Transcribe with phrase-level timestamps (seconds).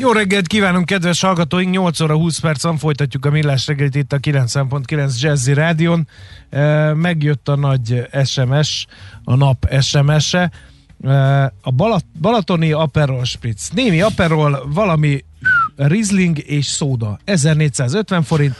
[0.00, 1.70] Jó reggelt kívánunk, kedves hallgatóink!
[1.74, 6.08] 8 óra 20 percen folytatjuk a Millás reggelit itt a 90.9 Jazzy Rádion.
[6.94, 8.86] Megjött a nagy SMS,
[9.24, 10.50] a nap SMS-e.
[11.60, 13.70] A Balat- Balatoni Aperol Spritz.
[13.70, 15.24] Némi Aperol, valami
[15.76, 17.18] Riesling és szóda.
[17.24, 18.54] 1450 forint.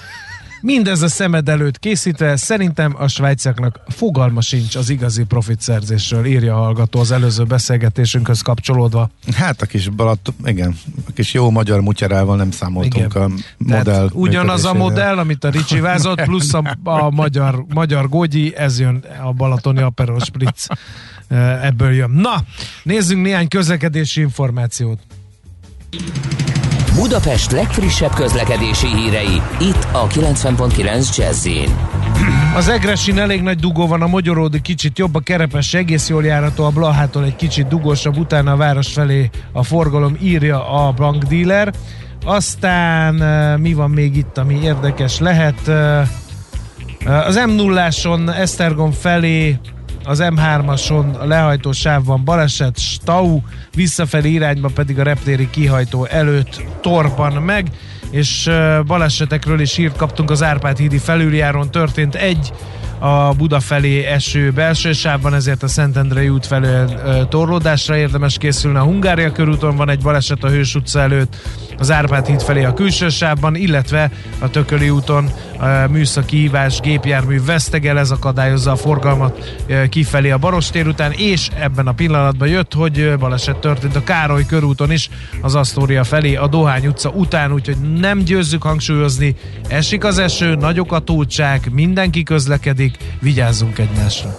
[0.61, 6.59] Mindez a szemed előtt készítve, szerintem a svájciaknak fogalma sincs az igazi profitszerzésről, írja a
[6.59, 9.11] hallgató az előző beszélgetésünkhöz kapcsolódva.
[9.37, 10.77] Hát a kis balat, igen,
[11.07, 13.23] a kis jó magyar mutyarával nem számoltunk igen.
[13.23, 13.83] a modell.
[13.83, 18.81] Tehát ugyanaz a modell, amit a Ricsi vázott, plusz a, a magyar, magyar gogyi, ez
[18.81, 20.67] jön a Balatoni Aperol Spritz.
[21.63, 22.11] Ebből jön.
[22.11, 22.45] Na,
[22.83, 24.99] nézzünk néhány közlekedési információt.
[26.99, 31.49] Budapest legfrissebb közlekedési hírei, itt a 90.9 jazz
[32.55, 36.65] Az Egresin elég nagy dugó van, a Magyaródi kicsit jobb, a Kerepes egész jól járható,
[36.65, 41.73] a Blahától egy kicsit dugósabb, utána a város felé a forgalom írja a bankdíler.
[42.25, 43.15] Aztán
[43.61, 45.69] mi van még itt, ami érdekes lehet?
[47.05, 47.89] Az m 0
[48.37, 49.59] Esztergom felé
[50.09, 53.41] az M3-ason a lehajtó sávban baleset, Stau,
[53.75, 57.67] visszafelé irányba pedig a reptéri kihajtó előtt torpan meg,
[58.11, 58.51] és
[58.87, 62.53] balesetekről is írt kaptunk az Árpád hídi felüljáron, történt egy
[62.99, 66.85] a Buda felé eső belső sávban, ezért a Szentendrei út felé
[67.29, 68.79] torlódásra érdemes készülni.
[68.79, 71.37] A Hungária körúton van egy baleset a Hős utca előtt,
[71.79, 77.45] az Árpád híd felé a külső sávban, illetve a Tököli úton a műszaki hívás gépjármű
[77.45, 79.57] vesztegel, ez akadályozza a forgalmat
[79.89, 84.91] kifelé a Barostér után, és ebben a pillanatban jött, hogy baleset történt a Károly körúton
[84.91, 85.11] is,
[85.41, 89.35] az Asztória felé, a Dohány utca után, úgyhogy nem győzzük hangsúlyozni,
[89.69, 94.39] esik az eső, nagyok a túltság, mindenki közlekedik, vigyázzunk egymásra.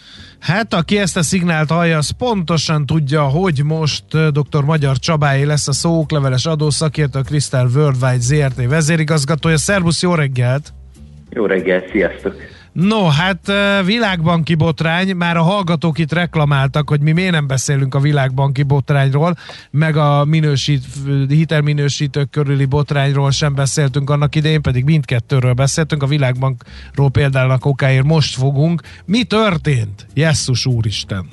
[0.41, 4.63] Hát, aki ezt a szignált hallja, az pontosan tudja, hogy most dr.
[4.63, 9.57] Magyar Csabáé lesz a szókleveles adószakértő, a Crystal Worldwide ZRT vezérigazgatója.
[9.57, 10.73] Szervusz, jó reggelt!
[11.29, 12.35] Jó reggelt, sziasztok!
[12.73, 13.51] No, hát
[13.85, 19.35] világbanki botrány, már a hallgatók itt reklamáltak, hogy mi miért nem beszélünk a világbanki botrányról,
[19.71, 20.83] meg a minősít,
[21.27, 28.03] hitelminősítők körüli botrányról sem beszéltünk annak idején, pedig mindkettőről beszéltünk, a világbankról például a kokáért
[28.03, 28.81] most fogunk.
[29.05, 30.07] Mi történt?
[30.13, 31.25] Jesszus úristen!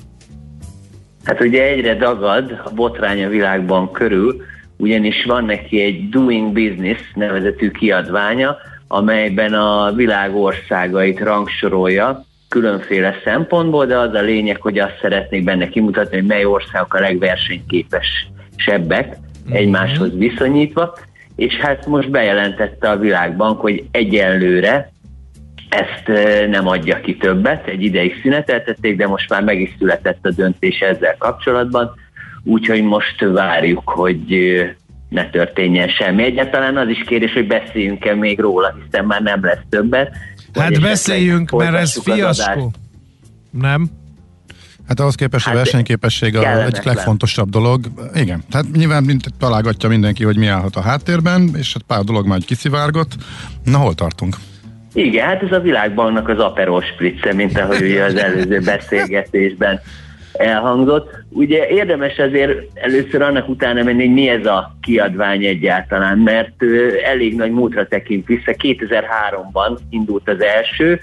[1.25, 4.43] Hát ugye egyre dagad a botrány a világbank körül,
[4.77, 8.57] ugyanis van neki egy Doing Business nevezetű kiadványa,
[8.89, 15.69] amelyben a világ országait rangsorolja különféle szempontból, de az a lényeg, hogy azt szeretnék benne
[15.69, 19.57] kimutatni, hogy mely országok a legversenyképesebbek mm-hmm.
[19.57, 20.97] egymáshoz viszonyítva,
[21.37, 24.93] és hát most bejelentette a Világbank, hogy egyelőre
[25.69, 26.09] ezt
[26.49, 30.81] nem adja ki többet, egy ideig szüneteltették, de most már meg is született a döntés
[30.81, 31.95] ezzel kapcsolatban,
[32.45, 34.37] úgyhogy most várjuk, hogy
[35.09, 36.23] ne történjen semmi.
[36.23, 40.13] Egyáltalán az is kérdés, hogy beszéljünk-e még róla, hiszen már nem lesz többet.
[40.55, 42.73] Hát beszéljünk, mert ez fiaskó.
[43.51, 43.91] Nem?
[44.89, 47.87] Hát ahhoz képest hát a versenyképesség a egyik legfontosabb dolog.
[48.15, 52.27] Igen, tehát nyilván mint találgatja mindenki, hogy mi állhat a háttérben, és hát pár dolog
[52.27, 53.13] majd kiszivárgott.
[53.65, 54.37] Na, hol tartunk?
[54.93, 59.81] Igen, hát ez a világbanknak az Aperol Spritze, mint ahogy ugye az előző beszélgetésben
[60.39, 61.11] elhangzott.
[61.29, 66.65] Ugye érdemes azért először annak utána menni, hogy mi ez a kiadvány egyáltalán, mert
[67.05, 68.55] elég nagy múltra tekint vissza.
[68.63, 71.01] 2003-ban indult az első,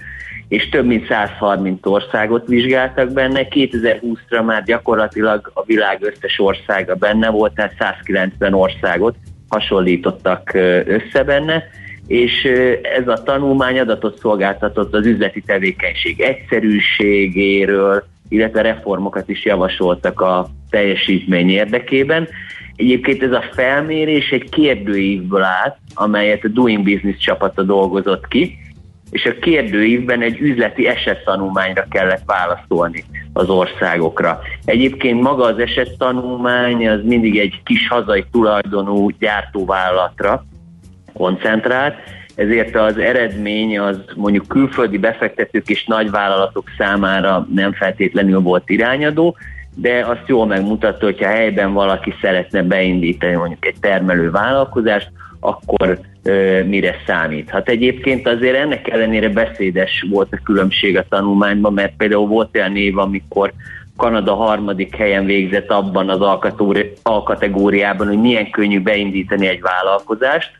[0.48, 3.48] és több mint 130 országot vizsgáltak benne.
[3.50, 9.16] 2020-ra már gyakorlatilag a világ összes országa benne volt, tehát 190 országot
[9.48, 10.54] hasonlítottak
[10.84, 11.64] össze benne,
[12.06, 12.44] és
[12.98, 21.50] ez a tanulmány adatot szolgáltatott az üzleti tevékenység egyszerűségéről, illetve reformokat is javasoltak a teljesítmény
[21.50, 22.28] érdekében.
[22.76, 28.58] Egyébként ez a felmérés egy kérdőívből állt, amelyet a Doing Business csapata dolgozott ki,
[29.10, 34.40] és a kérdőívben egy üzleti esettanulmányra kellett válaszolni az országokra.
[34.64, 40.44] Egyébként maga az esettanulmány az mindig egy kis hazai tulajdonú gyártóvállalatra
[41.12, 41.94] koncentrált,
[42.36, 49.36] ezért az eredmény az mondjuk külföldi befektetők és nagyvállalatok számára nem feltétlenül volt irányadó,
[49.74, 55.10] de azt jól megmutatta, hogyha helyben valaki szeretne beindítani mondjuk egy termelő vállalkozást,
[55.40, 57.68] akkor ö, mire számíthat.
[57.68, 62.98] Egyébként azért ennek ellenére beszédes volt a különbség a tanulmányban, mert például volt olyan név,
[62.98, 63.52] amikor
[63.96, 66.20] Kanada harmadik helyen végzett abban az
[67.02, 70.50] alkategóriában, hogy milyen könnyű beindítani egy vállalkozást,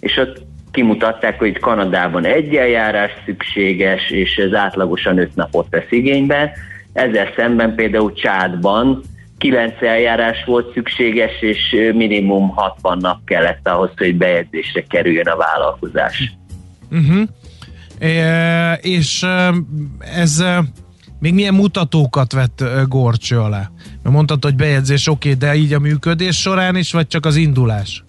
[0.00, 0.44] és ott
[0.76, 6.52] kimutatták, hogy Kanadában egy eljárás szükséges, és ez átlagosan öt napot vesz igénybe.
[6.92, 9.02] Ezzel szemben például Csádban
[9.38, 16.36] kilenc eljárás volt szükséges, és minimum 60 nap kellett ahhoz, hogy bejegyzésre kerüljön a vállalkozás.
[16.90, 17.28] Uh-huh.
[17.98, 19.26] E, és
[20.14, 20.44] ez
[21.20, 23.70] még milyen mutatókat vett Gorcső alá?
[24.02, 27.36] Mert mondtad, hogy bejegyzés oké, okay, de így a működés során is, vagy csak az
[27.36, 28.04] indulás?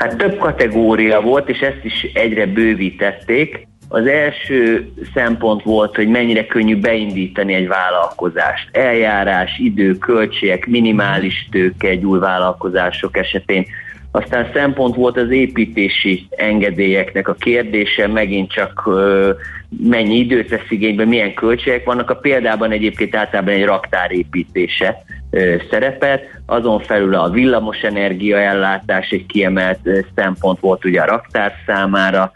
[0.00, 3.68] Hát több kategória volt, és ezt is egyre bővítették.
[3.88, 8.68] Az első szempont volt, hogy mennyire könnyű beindítani egy vállalkozást.
[8.72, 13.66] Eljárás, idő, költségek, minimális tőke egy új vállalkozások esetén.
[14.12, 18.88] Aztán szempont volt az építési engedélyeknek a kérdése, megint csak
[19.82, 22.10] mennyi időt vesz igénybe, milyen költségek vannak.
[22.10, 25.04] A példában egyébként általában egy raktár építése
[25.70, 29.78] szerepet, azon felül a villamos ellátás egy kiemelt
[30.14, 32.32] szempont volt ugye a raktár számára,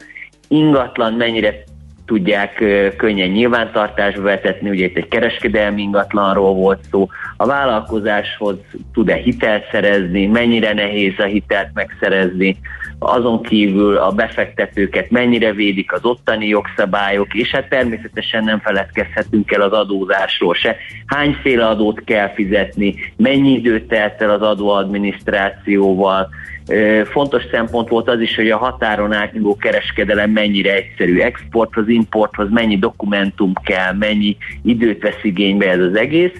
[0.48, 1.62] ingatlan mennyire
[2.06, 2.64] tudják
[2.96, 8.56] könnyen nyilvántartásba vetetni, ugye itt egy kereskedelmi ingatlanról volt szó, a vállalkozáshoz
[8.92, 12.56] tud-e hitelt szerezni, mennyire nehéz a hitelt megszerezni,
[12.98, 19.60] azon kívül a befektetőket mennyire védik az ottani jogszabályok, és hát természetesen nem feledkezhetünk el
[19.60, 20.76] az adózásról se.
[21.06, 26.28] Hányféle adót kell fizetni, mennyi időt telt el az adóadminisztrációval,
[27.05, 31.19] Fontos szempont volt az is, hogy a határon átnyúló kereskedelem mennyire egyszerű.
[31.19, 36.32] Exporthoz, importhoz mennyi dokumentum kell, mennyi időt vesz igénybe ez az egész.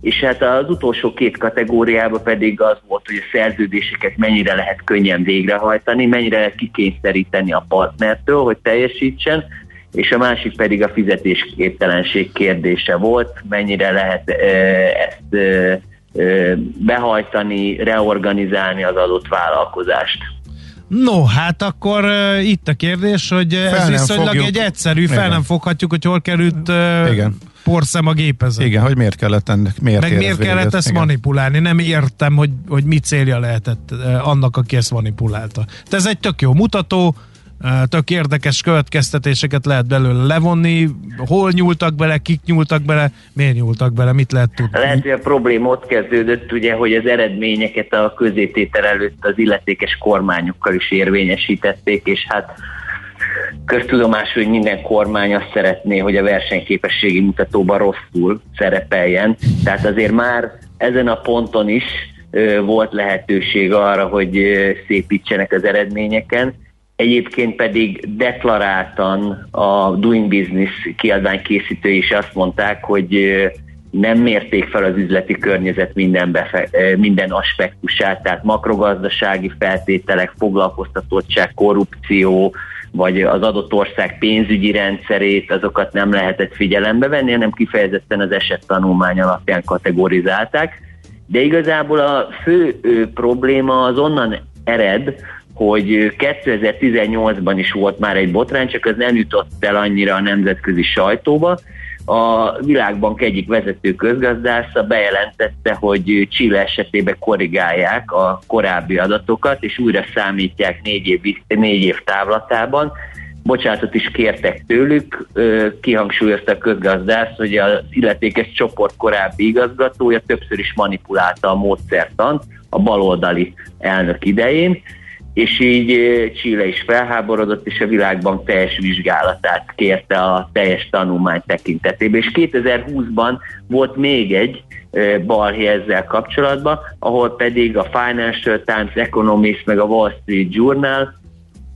[0.00, 5.22] És hát az utolsó két kategóriában pedig az volt, hogy a szerződéseket mennyire lehet könnyen
[5.22, 9.44] végrehajtani, mennyire lehet kikényszeríteni a partnertől, hogy teljesítsen,
[9.92, 14.30] és a másik pedig a fizetésképtelenség kérdése volt, mennyire lehet
[15.08, 15.36] ezt
[16.78, 20.18] behajtani, reorganizálni az adott vállalkozást.
[20.88, 24.46] No, hát akkor uh, itt a kérdés, hogy fel ez viszonylag fogjuk.
[24.46, 25.30] egy egyszerű, fel Igen.
[25.30, 27.36] nem foghatjuk, hogy hol került uh, Igen.
[27.64, 28.66] porszem a gépezet.
[28.66, 31.00] Igen, hogy miért kellett ennek, miért Meg miért kellett ezt Igen.
[31.00, 31.58] manipulálni.
[31.58, 35.64] Nem értem, hogy, hogy mi célja lehetett uh, annak, aki ezt manipulálta.
[35.90, 37.14] De ez egy tök jó mutató,
[37.88, 44.12] tök érdekes következtetéseket lehet belőle levonni, hol nyúltak bele, kik nyúltak bele, miért nyúltak bele,
[44.12, 44.78] mit lehet tudni?
[44.78, 49.96] Lehet, hogy a probléma ott kezdődött, ugye, hogy az eredményeket a közététel előtt az illetékes
[50.00, 52.54] kormányokkal is érvényesítették, és hát
[53.64, 59.36] köztudomás, hogy minden kormány azt szeretné, hogy a versenyképességi mutatóban rosszul szerepeljen.
[59.64, 61.84] Tehát azért már ezen a ponton is
[62.64, 64.38] volt lehetőség arra, hogy
[64.86, 66.54] szépítsenek az eredményeken,
[66.98, 73.36] Egyébként pedig deklaráltan a Doing Business kiadvány készítői is azt mondták, hogy
[73.90, 82.54] nem mérték fel az üzleti környezet minden, befe- minden aspektusát, tehát makrogazdasági feltételek, foglalkoztatottság, korrupció,
[82.90, 89.20] vagy az adott ország pénzügyi rendszerét, azokat nem lehetett figyelembe venni, hanem kifejezetten az esettanulmány
[89.20, 90.82] alapján kategorizálták.
[91.26, 92.80] De igazából a fő
[93.14, 95.14] probléma az onnan ered,
[95.58, 100.82] hogy 2018-ban is volt már egy botrány, csak az nem jutott el annyira a nemzetközi
[100.82, 101.58] sajtóba.
[102.04, 110.04] A Világbank egyik vezető közgazdásza bejelentette, hogy Chile esetében korrigálják a korábbi adatokat, és újra
[110.14, 112.92] számítják négy év, négy év távlatában.
[113.42, 115.28] Bocsánatot is kértek tőlük,
[115.80, 122.78] kihangsúlyozta a közgazdász, hogy az illetékes csoport korábbi igazgatója többször is manipulálta a módszertant a
[122.78, 124.82] baloldali elnök idején,
[125.38, 132.20] és így Chile is felháborodott, és a világban teljes vizsgálatát kérte a teljes tanulmány tekintetében.
[132.20, 134.62] És 2020-ban volt még egy
[135.26, 141.14] balhé ezzel kapcsolatban, ahol pedig a Financial Times, Economist, meg a Wall Street Journal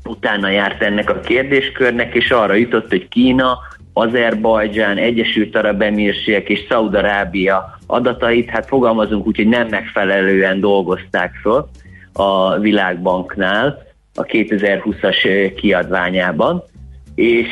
[0.05, 3.59] utána járt ennek a kérdéskörnek, és arra jutott, hogy Kína,
[3.93, 11.69] Azerbajdzsán, Egyesült Arab Emírségek és Szaudarábia adatait, hát fogalmazunk úgy, hogy nem megfelelően dolgozták föl,
[12.13, 13.83] a Világbanknál,
[14.15, 16.63] a 2020-as kiadványában,
[17.15, 17.49] és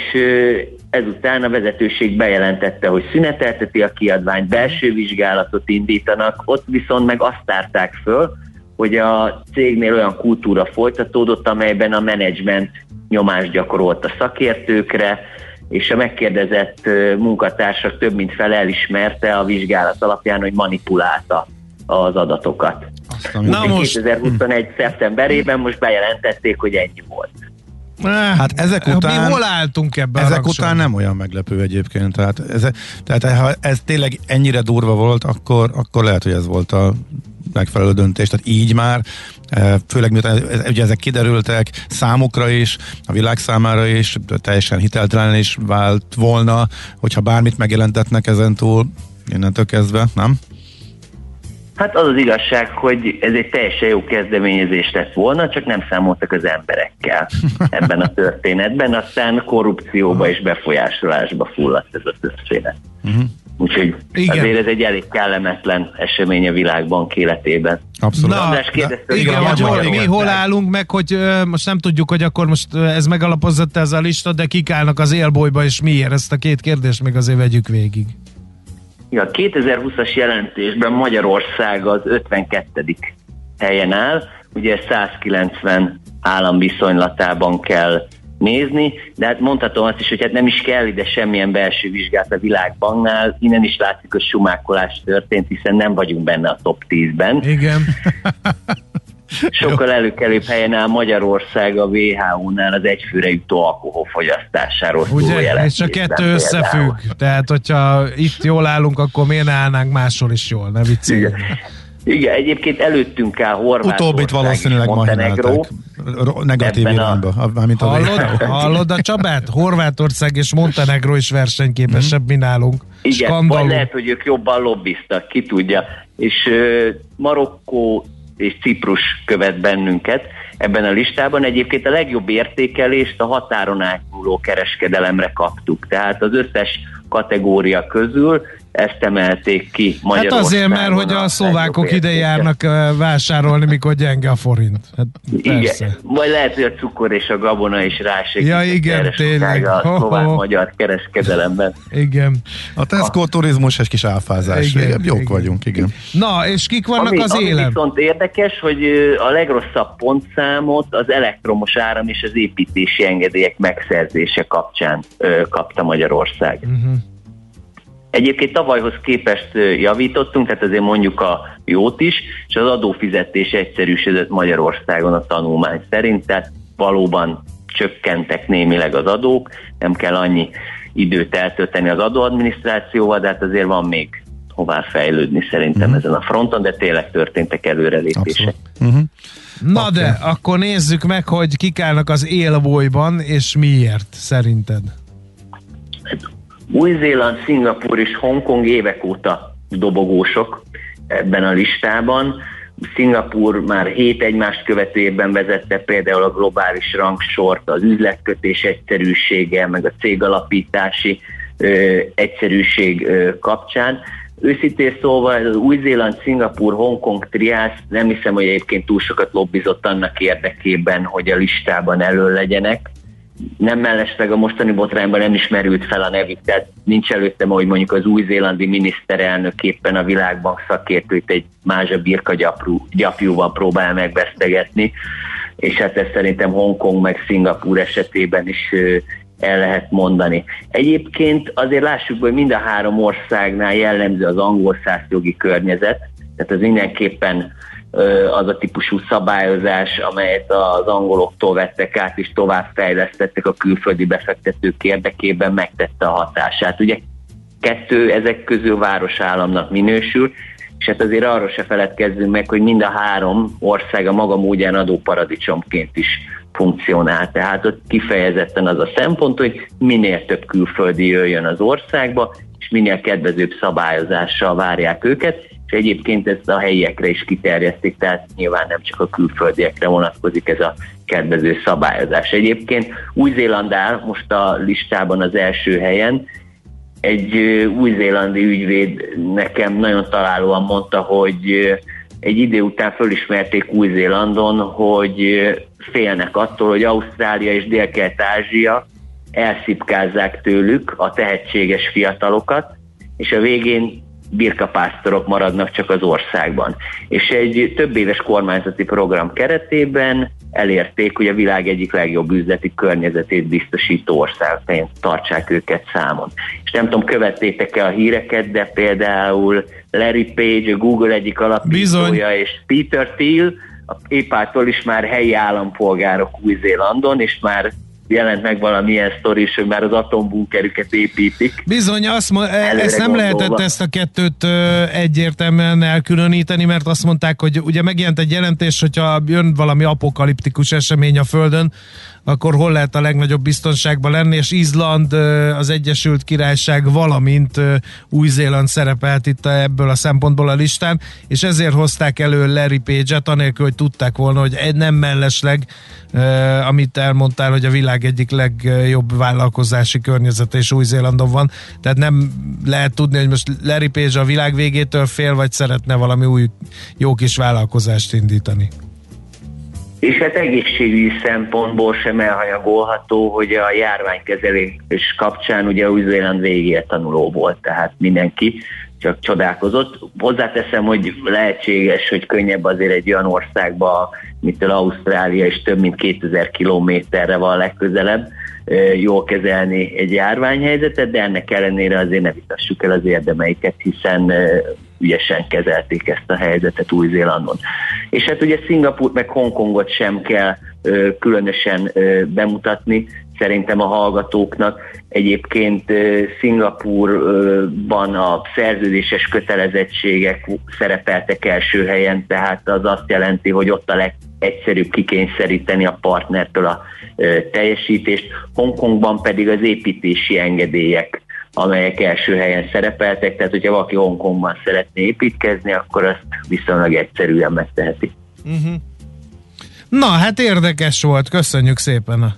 [0.90, 7.42] ezután a vezetőség bejelentette, hogy szünetelteti a kiadványt, belső vizsgálatot indítanak, ott viszont meg azt
[7.44, 8.30] tárták föl,
[8.76, 12.70] hogy a cégnél olyan kultúra folytatódott, amelyben a menedzsment
[13.08, 15.20] nyomást gyakorolt a szakértőkre,
[15.68, 16.88] és a megkérdezett
[17.18, 21.46] munkatársak több mint fel elismerte a vizsgálat alapján, hogy manipulálta
[21.86, 22.84] az adatokat.
[23.32, 23.92] Na most...
[23.92, 24.66] 2021.
[24.76, 27.30] szeptemberében most bejelentették, hogy ennyi volt.
[28.12, 29.22] Hát ezek után...
[29.22, 32.12] Mi hol álltunk ebben Ezek után nem olyan meglepő egyébként.
[32.12, 32.66] Tehát, ez,
[33.04, 36.92] tehát ha ez tényleg ennyire durva volt, akkor, akkor lehet, hogy ez volt a
[37.52, 38.28] megfelelő döntés.
[38.28, 39.00] Tehát így már,
[39.48, 45.58] e, főleg miután ugye ezek kiderültek számukra is, a világ számára is, teljesen hiteltelen is
[45.60, 48.86] vált volna, hogyha bármit megjelentetnek ezentúl,
[49.28, 50.38] innentől kezdve, nem?
[51.80, 56.32] Hát az az igazság, hogy ez egy teljesen jó kezdeményezés lett volna, csak nem számoltak
[56.32, 57.28] az emberekkel
[57.78, 62.76] ebben a történetben, aztán korrupcióba és befolyásolásba fulladt ez a történet.
[63.04, 63.22] Uh-huh.
[63.58, 64.38] Úgyhogy igen.
[64.38, 67.80] azért ez egy elég kellemetlen esemény a világbank életében.
[67.98, 68.36] Abszolút.
[68.36, 72.10] Na, András kérdezte, igen, hogy hol, mi hol állunk meg, hogy uh, most nem tudjuk,
[72.10, 76.12] hogy akkor most ez megalapozott ez a lista, de kik állnak az élbolyba, és miért?
[76.12, 78.06] Ezt a két kérdést még azért vegyük végig.
[79.10, 82.96] Ja, a 2020-as jelentésben Magyarország az 52.
[83.58, 84.22] helyen áll,
[84.54, 88.06] ugye 190 állam viszonylatában kell
[88.38, 92.32] nézni, de hát mondhatom azt is, hogy hát nem is kell ide semmilyen belső vizsgát
[92.32, 97.42] a világbanknál, innen is látszik, hogy sumákolás történt, hiszen nem vagyunk benne a top 10-ben.
[97.42, 97.80] Igen.
[99.50, 106.32] Sokkal előkelőbb helyen áll Magyarország a WHO-nál az egyfőre jutó alkoholfogyasztásáról Ugye, és a kettő
[106.32, 106.94] összefügg.
[107.18, 111.36] Tehát, hogyha itt jól állunk, akkor miért állnánk máshol is jól, ne vicceljünk.
[112.04, 115.60] Igen, egyébként előttünk áll Horvátország Utóbbit valószínűleg Montenegro.
[116.42, 117.28] Negatív irányba.
[117.28, 117.66] A...
[117.66, 119.48] Mint a hallod, hallod a Csabát?
[119.48, 122.26] Horvátország és Montenegro is versenyképesebb, mm.
[122.26, 122.82] mint nálunk.
[123.02, 123.48] Igen, Skandalum.
[123.48, 125.84] vagy lehet, hogy ők jobban lobbiztak, ki tudja.
[126.16, 128.04] És uh, Marokkó
[128.40, 130.24] és Ciprus követ bennünket
[130.56, 131.44] ebben a listában.
[131.44, 135.86] Egyébként a legjobb értékelést a határon átnyúló kereskedelemre kaptuk.
[135.88, 136.78] Tehát az összes
[137.08, 140.38] kategória közül ezt emelték ki Magyarországon.
[140.38, 142.62] Hát azért, mert hogy a szlovákok ide járnak
[142.98, 144.78] vásárolni, mikor gyenge a forint.
[144.96, 145.06] Hát
[145.42, 145.84] persze.
[145.84, 148.48] Igen, vagy lehet, hogy a cukor és a gabona is rásegít.
[148.48, 149.66] Ja, igen, tényleg.
[149.66, 151.74] A szlovák-magyar kereskedelemben.
[151.90, 152.36] Igen.
[152.74, 154.74] A Tesco turizmus egy kis áfázás.
[154.74, 155.32] Igen, igen, jók igen.
[155.32, 155.92] vagyunk, igen.
[156.12, 157.56] Na, és kik vannak ami, az élen?
[157.56, 158.84] Ami viszont érdekes, hogy
[159.28, 166.58] a legrosszabb pontszámot az elektromos áram és az építési engedélyek megszerzése kapcsán ö, kapta Magyarország.
[166.62, 166.94] Uh-huh.
[168.10, 169.48] Egyébként tavalyhoz képest
[169.78, 172.14] javítottunk, tehát azért mondjuk a jót is,
[172.48, 179.92] és az adófizetés egyszerűsödött Magyarországon a tanulmány szerint, tehát valóban csökkentek némileg az adók, nem
[179.92, 180.50] kell annyi
[180.92, 185.96] időt eltölteni az adóadminisztrációval, de hát azért van még hová fejlődni szerintem uh-huh.
[185.96, 188.54] ezen a fronton, de tényleg történtek előrelépések.
[188.80, 189.00] Uh-huh.
[189.60, 189.92] Na okay.
[189.92, 194.82] de, akkor nézzük meg, hogy kik állnak az élbolyban, és miért szerinted?
[196.72, 200.62] Új-Zéland, Szingapur és Hongkong évek óta dobogósok
[201.06, 202.42] ebben a listában.
[202.94, 209.92] Szingapur már hét egymást követőjében vezette például a globális rangsort az üzletkötés egyszerűsége, meg a
[210.00, 211.20] cégalapítási
[211.56, 214.00] ö, egyszerűség ö, kapcsán.
[214.40, 220.20] Őszintén szóval az Új-Zéland, Szingapur, Hongkong triász nem hiszem, hogy egyébként túl sokat lobbizott annak
[220.20, 222.90] érdekében, hogy a listában elő legyenek
[223.58, 227.92] nem mellesleg a mostani botrányban nem ismerült fel a nevük, tehát nincs előttem, hogy mondjuk
[227.92, 234.92] az új-zélandi miniszterelnök éppen a világban szakértőt egy mázsa birka gyapjú, gyapjúval próbál megvesztegetni,
[235.56, 238.74] és hát ezt szerintem Hongkong meg Szingapúr esetében is
[239.40, 240.44] el lehet mondani.
[240.70, 244.76] Egyébként azért lássuk, hogy mind a három országnál jellemző az angol
[245.08, 245.98] jogi környezet,
[246.36, 247.52] tehát az mindenképpen
[248.30, 254.84] az a típusú szabályozás, amelyet az angoloktól vettek át, és tovább fejlesztettek a külföldi befektetők
[254.84, 256.80] érdekében, megtette a hatását.
[256.80, 256.98] Ugye
[257.60, 260.32] kettő ezek közül városállamnak minősül,
[260.78, 264.74] és hát azért arról se feledkezzünk meg, hogy mind a három ország a maga módján
[264.74, 266.08] adóparadicsomként is
[266.52, 267.30] funkcionál.
[267.32, 273.00] Tehát ott kifejezetten az a szempont, hogy minél több külföldi jöjjön az országba, és minél
[273.00, 279.00] kedvezőbb szabályozással várják őket, és egyébként ezt a helyiekre is kiterjesztik, tehát nyilván nem csak
[279.00, 280.74] a külföldiekre vonatkozik ez a
[281.04, 282.30] kedvező szabályozás.
[282.30, 286.26] Egyébként Új-Zéland áll most a listában az első helyen,
[287.00, 287.34] egy
[287.78, 291.76] új-zélandi ügyvéd nekem nagyon találóan mondta, hogy
[292.20, 295.50] egy idő után fölismerték Új-Zélandon, hogy
[295.92, 298.86] félnek attól, hogy Ausztrália és Dél-Kelet-Ázsia
[299.30, 302.76] elszipkázzák tőlük a tehetséges fiatalokat,
[303.16, 306.76] és a végén birkapásztorok maradnak csak az országban.
[307.08, 313.46] És egy több éves kormányzati program keretében elérték, hogy a világ egyik legjobb üzleti környezetét
[313.46, 316.28] biztosító országként tartsák őket számon.
[316.64, 322.14] És nem tudom, követtétek-e a híreket, de például Larry Page, a Google egyik alapítója, Bizony.
[322.14, 323.52] és Peter Thiel,
[323.86, 327.72] a épától is már helyi állampolgárok Új-Zélandon, és már
[328.10, 331.62] jelent meg valamilyen sztori is, hogy már az atombunkerüket építik.
[331.66, 333.16] Bizony, azt mo- e- ezt nem gondolva.
[333.16, 338.80] lehetett ezt a kettőt ö, egyértelműen elkülöníteni, mert azt mondták, hogy ugye megjelent egy jelentés,
[338.80, 341.72] hogyha jön valami apokaliptikus esemény a Földön,
[342.24, 345.12] akkor hol lehet a legnagyobb biztonságban lenni, és Izland,
[345.52, 347.60] az Egyesült Királyság, valamint
[348.08, 353.64] Új-Zéland szerepelt itt ebből a szempontból a listán, és ezért hozták elő Larry Page-et, anélkül,
[353.64, 355.66] hogy tudták volna, hogy nem mellesleg,
[356.68, 361.50] amit elmondtál, hogy a világ egyik legjobb vállalkozási környezete és Új-Zélandon van,
[361.80, 362.32] tehát nem
[362.64, 366.50] lehet tudni, hogy most Larry Page a világ végétől fél, vagy szeretne valami új
[366.96, 368.68] jó kis vállalkozást indítani.
[370.00, 377.56] És hát egészségügyi szempontból sem elhanyagolható, hogy a járványkezelés kapcsán ugye Új-Zéland végére tanuló volt,
[377.62, 378.62] tehát mindenki
[378.98, 379.98] csak csodálkozott.
[380.18, 386.50] Hozzáteszem, hogy lehetséges, hogy könnyebb azért egy olyan országba, mint Ausztrália, és több mint 2000
[386.50, 388.28] kilométerre van legközelebb,
[388.94, 394.32] jól kezelni egy járványhelyzetet, de ennek ellenére azért ne vitassuk el az érdemeiket, hiszen
[395.00, 397.56] ügyesen kezelték ezt a helyzetet Új-Zélandon.
[398.10, 403.06] És hát ugye Szingapurt meg Hongkongot sem kell ö, különösen ö, bemutatni,
[403.40, 404.80] szerintem a hallgatóknak.
[405.08, 405.92] Egyébként
[406.40, 414.90] Szingapurban a szerződéses kötelezettségek szerepeltek első helyen, tehát az azt jelenti, hogy ott a legegyszerűbb
[414.90, 416.82] kikényszeríteni a partnertől a
[417.52, 418.26] teljesítést.
[418.54, 421.22] Hongkongban pedig az építési engedélyek
[421.54, 428.12] amelyek első helyen szerepeltek, tehát hogyha valaki Hongkongban szeretné építkezni, akkor azt viszonylag egyszerűen megteheti.
[428.44, 428.74] Uh-huh.
[429.88, 432.34] Na, hát érdekes volt, köszönjük szépen a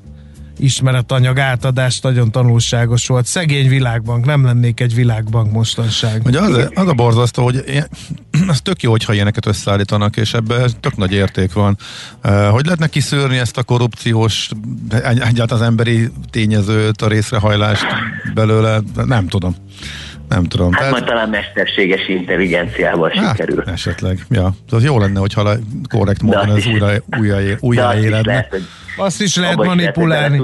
[0.62, 3.26] ismeretanyag átadást, nagyon tanulságos volt.
[3.26, 6.22] Szegény világbank, nem lennék egy világbank mostanság.
[6.24, 7.64] Ugye az, az a borzasztó, hogy
[8.48, 11.76] az tök jó, hogyha ilyeneket összeállítanak, és ebben tök nagy érték van.
[12.50, 14.50] Hogy lehetne kiszűrni ezt a korrupciós,
[15.02, 17.86] egyáltalán az emberi tényezőt, a részrehajlást
[18.34, 18.80] belőle?
[18.94, 19.56] Nem tudom.
[20.32, 20.72] Nem tudom.
[20.72, 20.92] Hát Tehát...
[20.92, 23.62] majd talán mesterséges intelligenciával hát, sikerül.
[23.66, 24.54] Esetleg, ja.
[24.70, 25.56] Az jó lenne, hogyha
[25.88, 28.48] korrekt módon ez újra, újra, újra éledne.
[28.96, 30.42] Azt is lehet manipulálni.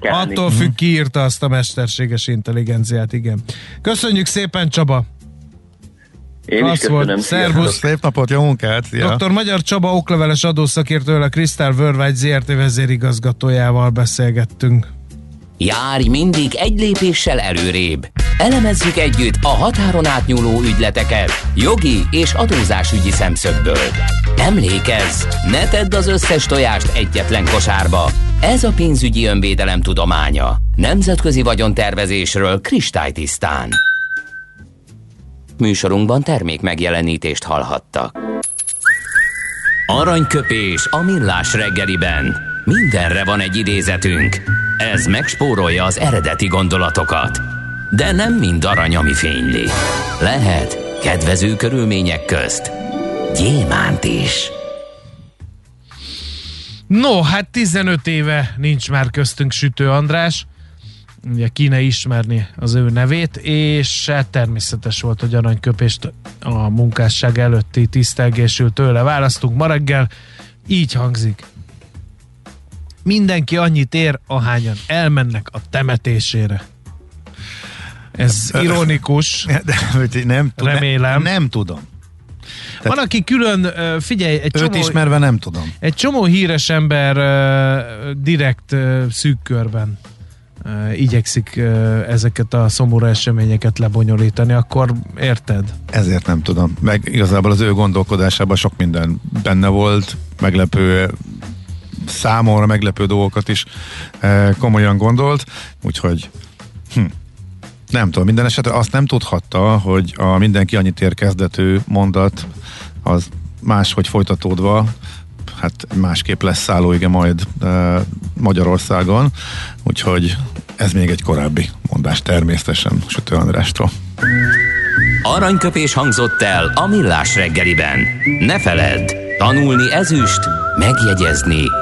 [0.00, 3.38] Lehet, Attól függ, ki írta azt a mesterséges intelligenciát, igen.
[3.82, 5.04] Köszönjük szépen, Csaba!
[6.46, 7.06] Én is köszönöm.
[7.06, 7.20] Volt.
[7.20, 7.78] Szervusz.
[7.78, 8.84] Szép napot, jó munkát.
[8.84, 9.16] Szia.
[9.16, 9.30] Dr.
[9.30, 14.86] Magyar Csaba okleveles adószakértővel a Crystal Worldwide ZRT vezérigazgatójával beszélgettünk.
[15.64, 18.06] Járj mindig egy lépéssel előrébb.
[18.38, 23.86] Elemezzük együtt a határon átnyúló ügyleteket jogi és adózásügyi szemszögből.
[24.36, 28.10] Emlékezz, ne tedd az összes tojást egyetlen kosárba.
[28.40, 30.56] Ez a pénzügyi önvédelem tudománya.
[30.76, 33.70] Nemzetközi vagyontervezésről kristálytisztán.
[35.58, 38.18] Műsorunkban termék megjelenítést hallhattak.
[39.86, 42.51] Aranyköpés a millás reggeliben.
[42.64, 44.42] Mindenre van egy idézetünk.
[44.78, 47.40] Ez megspórolja az eredeti gondolatokat.
[47.90, 49.64] De nem mind arany, ami fényli.
[50.20, 52.70] Lehet kedvező körülmények közt
[53.36, 54.50] gyémánt is.
[56.86, 60.46] No, hát 15 éve nincs már köztünk Sütő András.
[61.32, 67.86] Ugye kéne ismerni az ő nevét, és hát természetes volt, hogy aranyköpést a munkásság előtti
[67.86, 70.08] tisztelgésül tőle választunk ma reggel.
[70.66, 71.44] Így hangzik.
[73.02, 76.62] Mindenki annyit ér, ahányan elmennek a temetésére.
[78.12, 79.46] Ez ironikus.
[79.64, 81.22] De, nem, remélem.
[81.22, 81.80] Nem, nem tudom.
[82.82, 85.74] Tehát Van, aki külön, figyelj, egy csomó, ismerve nem tudom.
[85.78, 87.16] Egy csomó híres ember
[88.16, 88.76] direkt
[89.10, 89.98] szűk körben
[90.96, 91.60] igyekszik
[92.08, 95.74] ezeket a szomorú eseményeket lebonyolítani, akkor érted?
[95.90, 96.76] Ezért nem tudom.
[96.80, 101.10] Meg igazából az ő gondolkodásában sok minden benne volt, meglepő
[102.06, 103.64] számomra meglepő dolgokat is
[104.58, 105.44] komolyan gondolt,
[105.82, 106.30] úgyhogy
[106.94, 107.04] hm,
[107.90, 112.46] nem tudom, minden esetre azt nem tudhatta, hogy a mindenki annyit ér kezdetű mondat
[113.02, 113.28] az
[113.60, 114.86] máshogy folytatódva
[115.60, 118.00] hát másképp lesz szállóige majd e,
[118.40, 119.28] Magyarországon,
[119.82, 120.36] úgyhogy
[120.76, 123.90] ez még egy korábbi mondás természetesen Sütő Andrástól.
[125.22, 127.98] Aranyköpés hangzott el a millás reggeliben.
[128.40, 130.40] Ne feledd, tanulni ezüst,
[130.78, 131.81] megjegyezni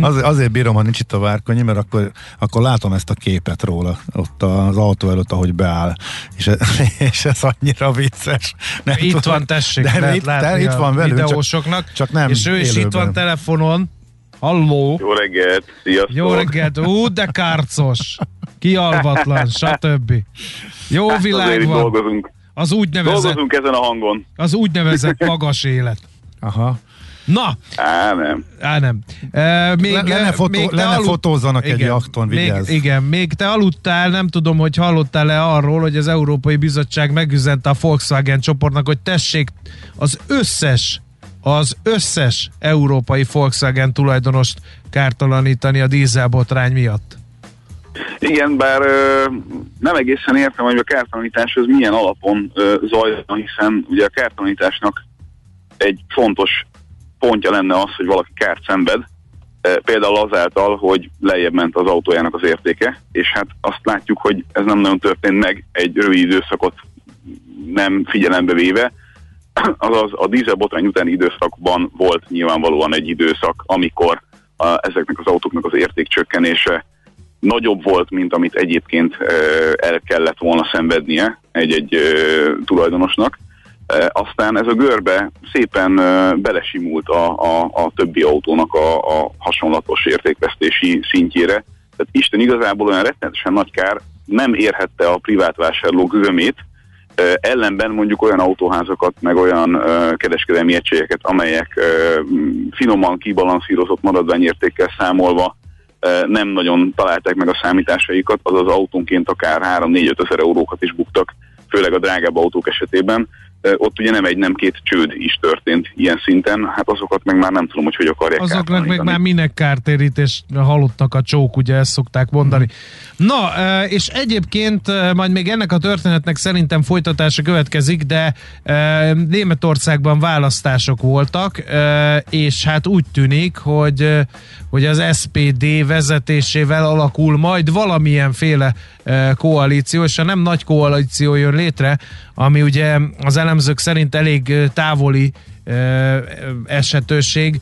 [0.00, 3.62] Az, azért bírom, ha nincs itt a várkonyi, mert akkor, akkor látom ezt a képet
[3.62, 5.94] róla ott az autó előtt, ahogy beáll.
[6.36, 6.50] És,
[7.08, 8.54] és ez annyira vicces.
[8.82, 11.84] Nem itt tudom, van, tessék, de lehet itt, látni itt van velünk, videósoknak.
[11.84, 13.90] Csak, csak nem És ő is itt van telefonon.
[14.40, 14.96] Halló!
[15.00, 15.64] Jó reggelt!
[15.82, 16.14] Sziasztok!
[16.16, 16.78] Jó reggelt!
[16.78, 18.18] Ú, de kárcos!
[18.58, 20.12] Kialvatlan, stb.
[20.88, 21.80] Jó hát világ van.
[21.80, 22.30] Dolgozunk.
[22.54, 23.22] Az úgynevezett...
[23.22, 24.26] Dolgozunk ezen a hangon.
[24.36, 25.98] Az úgynevezett magas élet.
[26.40, 26.78] Aha.
[27.24, 27.56] Na!
[27.76, 28.44] Á, nem.
[28.60, 28.98] Á, nem.
[29.30, 31.08] E, még, Le, lenne fotó, még lenne aludt...
[31.08, 32.68] fotózzanak igen, egy jakton, vigyázz.
[32.68, 37.70] Még, igen, még te aludtál, nem tudom, hogy hallottál-e arról, hogy az Európai Bizottság megüzente
[37.70, 39.48] a Volkswagen csoportnak, hogy tessék
[39.96, 41.00] az összes
[41.44, 44.58] az összes európai Volkswagen tulajdonost
[44.90, 47.16] kártalanítani a dízelbotrány miatt.
[48.18, 49.24] Igen, bár ö,
[49.80, 55.04] nem egészen értem, hogy a kártalanítás az milyen alapon ö, zajlana, hiszen ugye a kártalanításnak
[55.76, 56.50] egy fontos
[57.28, 59.02] pontja lenne az, hogy valaki kárt szenved,
[59.60, 64.44] ö, például azáltal, hogy lejjebb ment az autójának az értéke, és hát azt látjuk, hogy
[64.52, 66.74] ez nem nagyon történt meg egy rövid időszakot
[67.66, 68.92] nem figyelembe véve,
[69.78, 74.22] azaz a dízelbotrány utáni időszakban volt nyilvánvalóan egy időszak, amikor
[74.56, 76.84] a, ezeknek az autóknak az értékcsökkenése
[77.40, 79.16] nagyobb volt, mint amit egyébként
[79.76, 81.96] el kellett volna szenvednie egy-egy
[82.64, 83.38] tulajdonosnak.
[84.08, 85.94] Aztán ez a görbe szépen
[86.42, 91.64] belesimult a, a, a többi autónak a, a hasonlatos értékvesztési szintjére.
[91.96, 96.56] Tehát Isten igazából olyan rettenetesen nagy kár nem érhette a privát vásárlók zömét,
[97.40, 99.82] ellenben mondjuk olyan autóházakat, meg olyan
[100.16, 101.80] kereskedelmi egységeket, amelyek
[102.70, 105.56] finoman kibalanszírozott maradványértékkel számolva
[106.26, 111.34] nem nagyon találták meg a számításaikat, azaz autónként akár 3-4-5 ezer eurókat is buktak,
[111.68, 113.28] főleg a drágább autók esetében.
[113.76, 117.52] Ott ugye nem egy, nem két csőd is történt ilyen szinten, hát azokat meg már
[117.52, 121.90] nem tudom, hogy hogy akarják Azoknak meg már minek kártérítés halottak a csók, ugye ezt
[121.92, 122.66] szokták mondani.
[123.16, 123.50] Na,
[123.88, 128.34] és egyébként majd még ennek a történetnek szerintem folytatása következik, de
[129.28, 131.62] Németországban választások voltak,
[132.30, 134.18] és hát úgy tűnik, hogy,
[134.70, 138.74] hogy az SPD vezetésével alakul majd valamilyenféle
[139.36, 141.98] koalíció, és ha nem nagy koalíció jön létre,
[142.34, 145.32] ami ugye az elemzők szerint elég távoli
[146.64, 147.60] esetőség,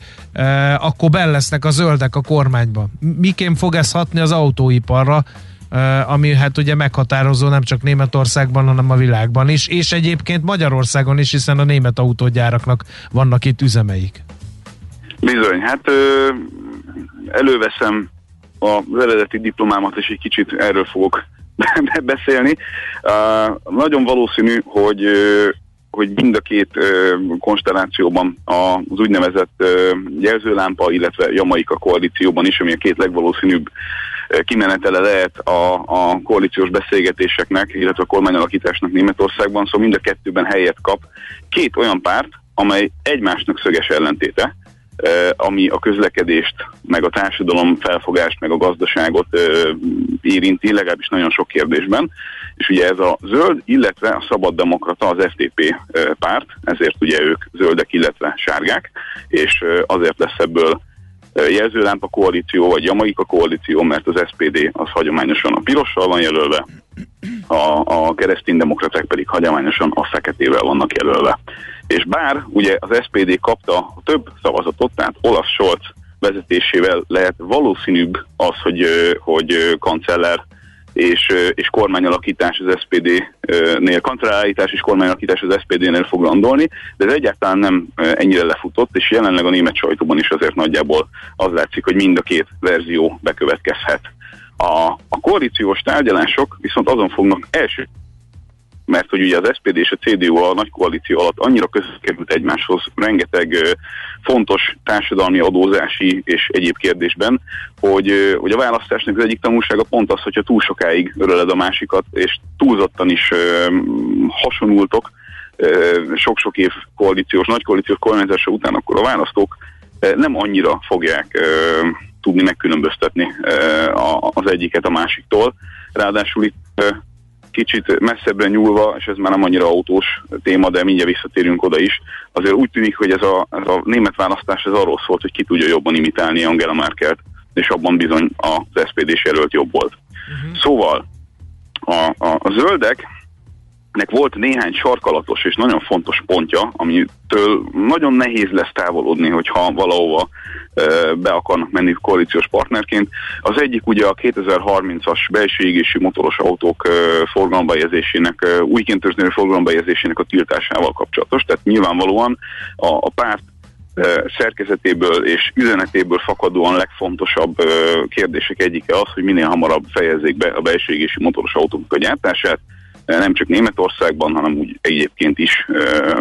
[0.77, 2.87] akkor bell lesznek a zöldek a kormányba.
[2.99, 5.23] Miként fog ez hatni az autóiparra,
[6.07, 11.31] ami hát ugye meghatározó nem csak Németországban, hanem a világban is, és egyébként Magyarországon is,
[11.31, 14.23] hiszen a német autógyáraknak vannak itt üzemeik.
[15.19, 16.27] Bizony, hát ö,
[17.31, 18.09] előveszem
[18.61, 21.23] az eredeti diplomámat, és egy kicsit erről fogok
[22.03, 22.57] beszélni.
[23.69, 25.05] Nagyon valószínű, hogy
[25.91, 29.67] hogy mind a két uh, konstellációban az úgynevezett uh,
[30.19, 33.69] jelzőlámpa, illetve Jamaika koalícióban is, ami a két legvalószínűbb
[34.43, 40.77] kimenetele lehet a, a koalíciós beszélgetéseknek, illetve a kormányalakításnak Németországban, szóval mind a kettőben helyet
[40.81, 40.99] kap
[41.49, 44.55] két olyan párt, amely egymásnak szöges ellentéte,
[45.35, 46.55] ami a közlekedést,
[46.87, 49.27] meg a társadalom felfogást, meg a gazdaságot
[50.21, 52.11] érinti, legalábbis nagyon sok kérdésben.
[52.55, 55.75] És ugye ez a zöld, illetve a szabaddemokrata, az FDP
[56.19, 58.91] párt, ezért ugye ők zöldek, illetve sárgák,
[59.27, 60.81] és azért lesz ebből
[61.33, 66.65] jelzőlámpa koalíció, vagy Jamaika koalíció, mert az SPD az hagyományosan a pirossal van jelölve,
[67.47, 71.39] a, a kereszténydemokraták pedig hagyományosan a feketével vannak jelölve.
[71.87, 75.81] És bár ugye az SPD kapta több szavazatot, tehát Olaf Scholz
[76.19, 78.85] vezetésével lehet valószínűbb az, hogy,
[79.19, 80.45] hogy kancellár
[80.93, 87.57] és, és kormányalakítás az SPD-nél, kancellállítás és kormányalakítás az SPD-nél fog landolni, de ez egyáltalán
[87.57, 92.17] nem ennyire lefutott, és jelenleg a német sajtóban is azért nagyjából az látszik, hogy mind
[92.17, 94.01] a két verzió bekövetkezhet.
[94.57, 97.87] A, a koalíciós tárgyalások viszont azon fognak első
[98.91, 102.31] mert hogy ugye az SPD és a CDU a nagy koalíció alatt annyira közel került
[102.31, 103.55] egymáshoz rengeteg
[104.23, 107.41] fontos társadalmi adózási és egyéb kérdésben,
[107.79, 112.05] hogy, hogy a választásnak az egyik tanulsága pont az, hogyha túl sokáig öröled a másikat,
[112.11, 113.31] és túlzottan is
[114.27, 115.11] hasonultok,
[116.15, 119.57] sok-sok év koalíciós, nagy koalíciós kormányzása után, akkor a választók
[120.15, 121.39] nem annyira fogják
[122.21, 123.27] tudni megkülönböztetni
[124.19, 125.53] az egyiket a másiktól.
[125.93, 126.83] Ráadásul itt
[127.51, 130.05] kicsit messzebbre nyúlva, és ez már nem annyira autós
[130.43, 134.15] téma, de mindjárt visszatérünk oda is, azért úgy tűnik, hogy ez a, ez a német
[134.15, 137.19] választás ez arról szólt, hogy ki tudja jobban imitálni Angela Merkelt,
[137.53, 139.93] és abban bizony az SPD-s jelölt jobb volt.
[139.93, 140.57] Uh-huh.
[140.57, 141.05] Szóval
[141.79, 143.07] a, a, a zöldek
[143.91, 150.29] nek volt néhány sarkalatos és nagyon fontos pontja, amitől nagyon nehéz lesz távolodni, hogyha valahova
[151.15, 153.09] be akarnak menni koalíciós partnerként.
[153.41, 156.87] Az egyik ugye a 2030-as belső égési motoros autók
[157.31, 161.43] forgalombejezésének, újként történő forgalombejezésének a tiltásával kapcsolatos.
[161.43, 162.37] Tehát nyilvánvalóan
[162.75, 163.43] a, a párt
[164.37, 167.55] szerkezetéből és üzenetéből fakadóan legfontosabb
[168.07, 172.59] kérdések egyike az, hogy minél hamarabb fejezzék be a belső égési motoros autók a gyártását,
[173.05, 175.65] nem csak Németországban, hanem úgy egyébként is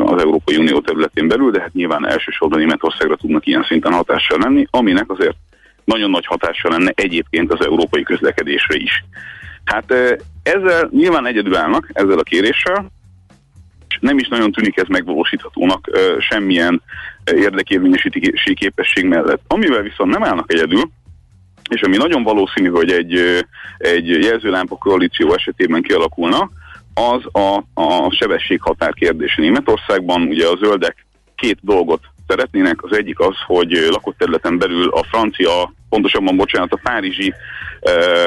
[0.05, 4.67] az Európai Unió területén belül, de hát nyilván elsősorban Németországra tudnak ilyen szinten hatással lenni,
[4.71, 5.37] aminek azért
[5.85, 9.05] nagyon nagy hatása lenne egyébként az európai közlekedésre is.
[9.65, 9.95] Hát
[10.43, 12.91] ezzel nyilván egyedül állnak, ezzel a kéréssel,
[13.89, 16.83] és nem is nagyon tűnik ez megvalósíthatónak semmilyen
[17.25, 19.41] érdekérvényesítési képesség mellett.
[19.47, 20.91] Amivel viszont nem állnak egyedül,
[21.71, 23.45] és ami nagyon valószínű, hogy egy,
[23.79, 26.51] egy jelzőlámpa koalíció esetében kialakulna,
[26.95, 30.23] az a, a sebességhatár kérdése Németországban.
[30.23, 32.01] Ugye a zöldek két dolgot
[32.31, 32.83] szeretnének.
[32.83, 37.35] Az egyik az, hogy lakott területen belül a francia, pontosabban bocsánat, a párizsi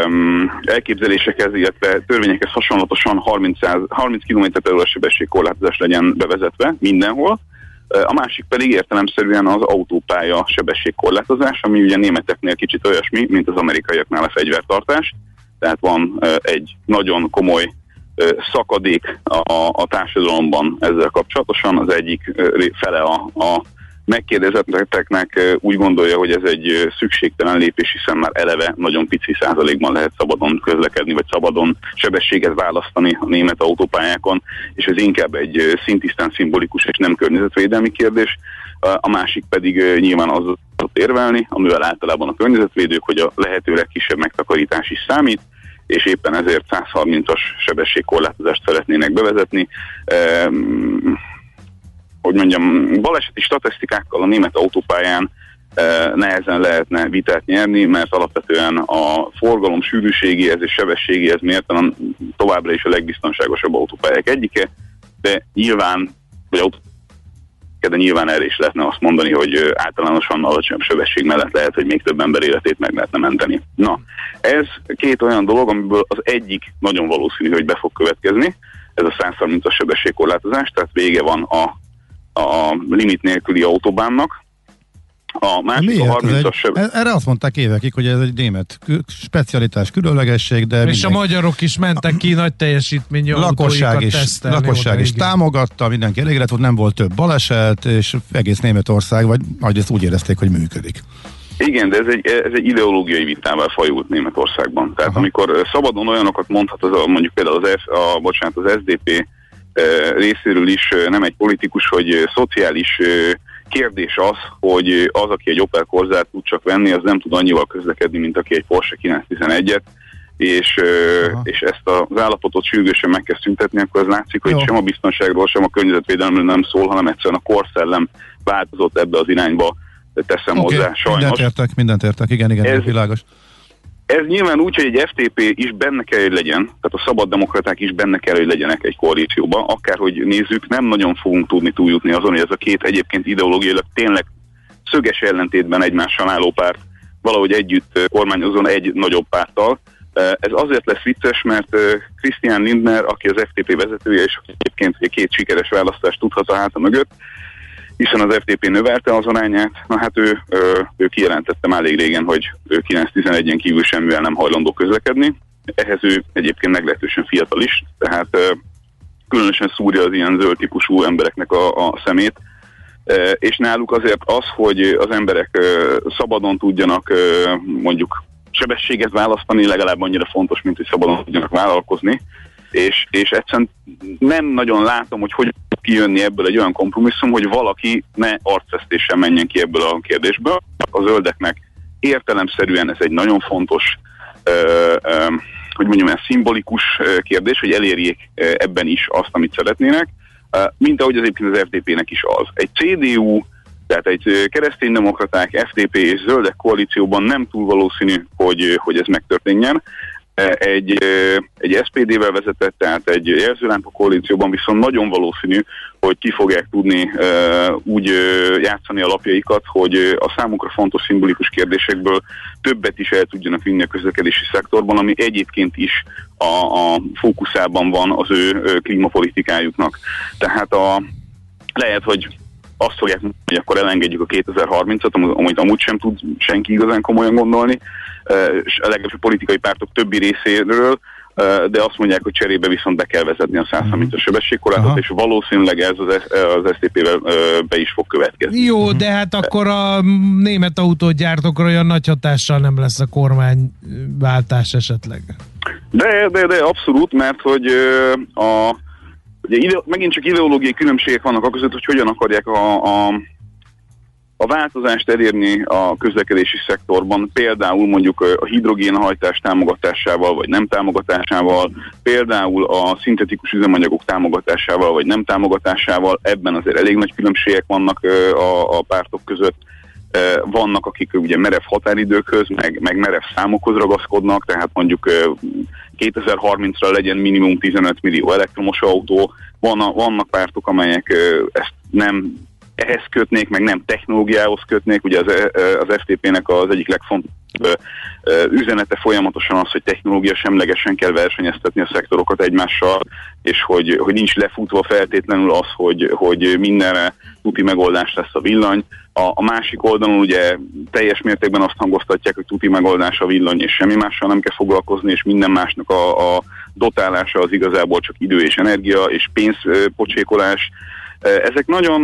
[0.06, 3.58] um, elképzelésekhez, illetve törvényekhez hasonlatosan 30,
[3.90, 7.40] 30 km h sebességkorlátozás legyen bevezetve mindenhol.
[7.88, 14.24] A másik pedig értelemszerűen az autópálya sebességkorlátozás, ami ugye németeknél kicsit olyasmi, mint az amerikaiaknál
[14.24, 15.14] a fegyvertartás.
[15.60, 17.74] Tehát van egy nagyon komoly
[18.52, 21.78] szakadék a, a társadalomban ezzel kapcsolatosan.
[21.78, 22.22] Az egyik
[22.80, 23.62] fele a, a
[24.06, 30.12] megkérdezetteknek úgy gondolja, hogy ez egy szükségtelen lépés, hiszen már eleve nagyon pici százalékban lehet
[30.18, 36.86] szabadon közlekedni, vagy szabadon sebességet választani a német autópályákon, és ez inkább egy szintisztán szimbolikus
[36.86, 38.38] és nem környezetvédelmi kérdés.
[38.80, 40.44] A másik pedig nyilván az
[40.94, 45.42] érvelni, amivel általában a környezetvédők, hogy a lehető legkisebb megtakarítás is számít,
[45.88, 49.68] és éppen ezért 130-as sebességkorlátozást szeretnének bevezetni.
[50.06, 51.14] Ehm,
[52.22, 55.32] hogy mondjam, baleseti statisztikákkal a német autópályán
[55.74, 61.96] e, nehezen lehetne vitát nyerni, mert alapvetően a forgalom sűrűségéhez és sebességéhez mértelen
[62.36, 64.70] továbbra is a legbiztonságosabb autópályák egyike,
[65.22, 66.10] de nyilván,
[66.50, 66.60] hogy
[67.84, 71.86] autó de nyilván erre is lehetne azt mondani, hogy általánosan alacsonyabb sebesség mellett lehet, hogy
[71.86, 73.62] még több ember életét meg lehetne menteni.
[73.76, 74.00] Na,
[74.42, 74.66] ez
[74.96, 78.56] két olyan dolog, amiből az egyik nagyon valószínű, hogy be fog következni,
[78.94, 81.64] ez a 130-as sebességkorlátozás, tehát vége van a,
[82.40, 84.44] a limit nélküli autóbánnak,
[85.40, 86.10] a másik Miért?
[86.10, 86.78] a 30-as seb...
[86.78, 90.84] Erre azt mondták évekig, hogy ez egy német specialitás, különlegesség, de...
[90.84, 91.12] És minden...
[91.12, 96.62] a magyarok is mentek ki nagy teljesítményű lakosság is, lakosság is támogatta, mindenki elégedett volt,
[96.62, 99.28] nem volt több baleset, és egész Németország,
[99.60, 101.00] vagy ezt úgy érezték, hogy működik.
[101.58, 104.94] Igen, de ez egy, ez egy ideológiai vitával fajult Németországban.
[104.96, 105.20] Tehát Aha.
[105.20, 109.26] amikor szabadon olyanokat mondhat, az a, mondjuk például az, F, a, bocsánat, az SDP
[110.16, 113.00] részéről is nem egy politikus, hogy szociális
[113.74, 117.66] kérdés az, hogy az, aki egy Opel Corzát tud csak venni, az nem tud annyival
[117.66, 119.82] közlekedni, mint aki egy Porsche 911-et,
[120.38, 120.82] és,
[121.44, 124.60] és ezt az állapotot sürgősen meg kell szüntetni, akkor ez látszik, hogy Jó.
[124.60, 128.10] sem a biztonságról, sem a környezetvédelemről nem szól, hanem egyszerűen a korszellem
[128.44, 129.76] változott ebbe az irányba,
[130.26, 130.76] teszem okay.
[130.76, 131.22] hozzá, sajnos.
[131.22, 133.24] Mindent értek, mindent értek, igen, igen, ez, világos.
[134.14, 137.80] Ez nyilván úgy, hogy egy FTP is benne kell, hogy legyen, tehát a szabad demokraták
[137.80, 142.30] is benne kell, hogy legyenek egy koalícióban, akárhogy nézzük, nem nagyon fogunk tudni túljutni azon,
[142.30, 144.26] hogy ez a két egyébként ideológiailag tényleg
[144.92, 146.80] szöges ellentétben egymással álló párt
[147.22, 149.80] valahogy együtt kormányozon egy nagyobb párttal.
[150.14, 151.78] Ez azért lesz vicces, mert
[152.22, 157.12] Christian Lindner, aki az FTP vezetője, és egyébként két sikeres választást tudhat a háta mögött,
[157.98, 160.38] hiszen az FTP növelte az arányát, na hát ő,
[160.98, 165.38] ő kijelentette már elég régen, hogy ő 9-11-en kívül semmivel nem hajlandó közlekedni.
[165.76, 168.38] Ehhez ő egyébként meglehetősen fiatal is, tehát
[169.28, 172.34] különösen szúrja az ilyen zöld típusú embereknek a, a szemét,
[173.34, 175.60] és náluk azért az, hogy az emberek
[176.18, 177.14] szabadon tudjanak
[177.82, 182.22] mondjuk sebességet választani, legalább annyira fontos, mint hogy szabadon tudjanak vállalkozni,
[182.74, 183.70] és, és egyszerűen
[184.20, 189.48] nem nagyon látom, hogy hogy kijönni ebből egy olyan kompromisszum, hogy valaki ne arcvesztésen menjen
[189.48, 190.58] ki ebből a kérdésből.
[190.92, 191.58] A zöldeknek
[192.00, 193.84] értelemszerűen ez egy nagyon fontos,
[194.44, 195.26] ö, ö,
[195.74, 196.84] hogy mondjam, ez szimbolikus
[197.22, 200.08] kérdés, hogy elérjék ebben is azt, amit szeretnének.
[200.78, 202.48] mint ahogy az egyébként az FDP-nek is az.
[202.54, 203.42] Egy CDU,
[203.88, 209.84] tehát egy kereszténydemokraták, FDP és zöldek koalícióban nem túl valószínű, hogy, hogy ez megtörténjen
[210.58, 210.98] egy,
[211.58, 215.60] egy SPD-vel vezetett, tehát egy jelzőlámpa koalícióban viszont nagyon valószínű,
[216.00, 217.12] hogy ki fogják tudni
[217.84, 218.12] úgy
[218.62, 222.22] játszani a lapjaikat, hogy a számukra fontos szimbolikus kérdésekből
[222.62, 226.04] többet is el tudjanak vinni a közlekedési szektorban, ami egyébként is
[226.38, 230.00] a, a fókuszában van az ő klímapolitikájuknak.
[230.38, 231.04] Tehát a,
[231.74, 232.28] lehet, hogy
[232.78, 237.36] azt fogják mondani, hogy akkor elengedjük a 2030-at, amit amúgy sem tud senki igazán komolyan
[237.36, 237.80] gondolni,
[238.26, 241.00] a legalábbis a politikai pártok többi részéről,
[241.68, 244.18] de azt mondják, hogy cserébe viszont be kell vezetni a 100 uh-huh.
[244.18, 247.18] sebességkorlátot, és valószínűleg ez az, az SZTP-vel
[247.68, 248.60] be is fog következni.
[248.60, 250.02] Jó, de hát akkor a
[250.40, 255.22] német autógyártókra olyan nagy hatással nem lesz a kormányváltás esetleg.
[255.92, 257.66] De, de, de abszolút, mert hogy
[258.34, 258.76] a
[259.48, 263.14] Ugye ide, megint csak ideológiai különbségek vannak között, hogy hogyan akarják a, a,
[264.38, 271.72] a változást elérni a közlekedési szektorban, például mondjuk a hidrogénhajtás támogatásával, vagy nem támogatásával,
[272.04, 278.00] például a szintetikus üzemanyagok támogatásával, vagy nem támogatásával, ebben azért elég nagy különbségek vannak
[278.34, 279.58] a, a pártok között.
[280.44, 285.10] Vannak, akik ugye merev határidőkhöz, meg, meg merev számokhoz ragaszkodnak, tehát mondjuk
[285.98, 289.34] 2030-ra legyen minimum 15 millió elektromos autó.
[289.60, 291.16] Van, vannak pártok, amelyek
[291.52, 292.34] ezt nem
[292.76, 295.04] ehhez kötnék, meg nem technológiához kötnék.
[295.04, 295.52] Ugye az,
[295.88, 297.42] az FTP-nek az egyik legfontosabb
[298.50, 303.00] üzenete folyamatosan az, hogy technológia semlegesen kell versenyeztetni a szektorokat egymással,
[303.42, 308.84] és hogy, hogy nincs lefutva feltétlenül az, hogy, hogy mindenre tuti megoldás lesz a villany.
[309.14, 310.58] A, a másik oldalon ugye
[310.92, 315.12] teljes mértékben azt hangoztatják, hogy tuti megoldás a villany, és semmi mással nem kell foglalkozni,
[315.12, 320.72] és minden másnak a, a dotálása az igazából csak idő és energia, és pénzpocsékolás,
[321.24, 322.04] ezek nagyon,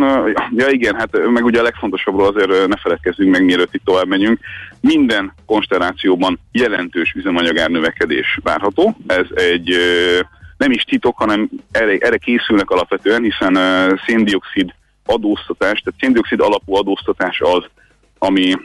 [0.55, 4.39] ja igen, hát meg ugye a legfontosabbról azért ne feledkezzünk meg, mielőtt itt tovább megyünk.
[4.81, 8.95] Minden konstellációban jelentős üzemanyagár növekedés várható.
[9.07, 9.75] Ez egy
[10.57, 13.57] nem is titok, hanem erre, erre készülnek alapvetően, hiszen
[14.05, 14.73] széndiokszid
[15.05, 17.63] adóztatás, tehát széndiokszid alapú adóztatás az,
[18.17, 18.55] ami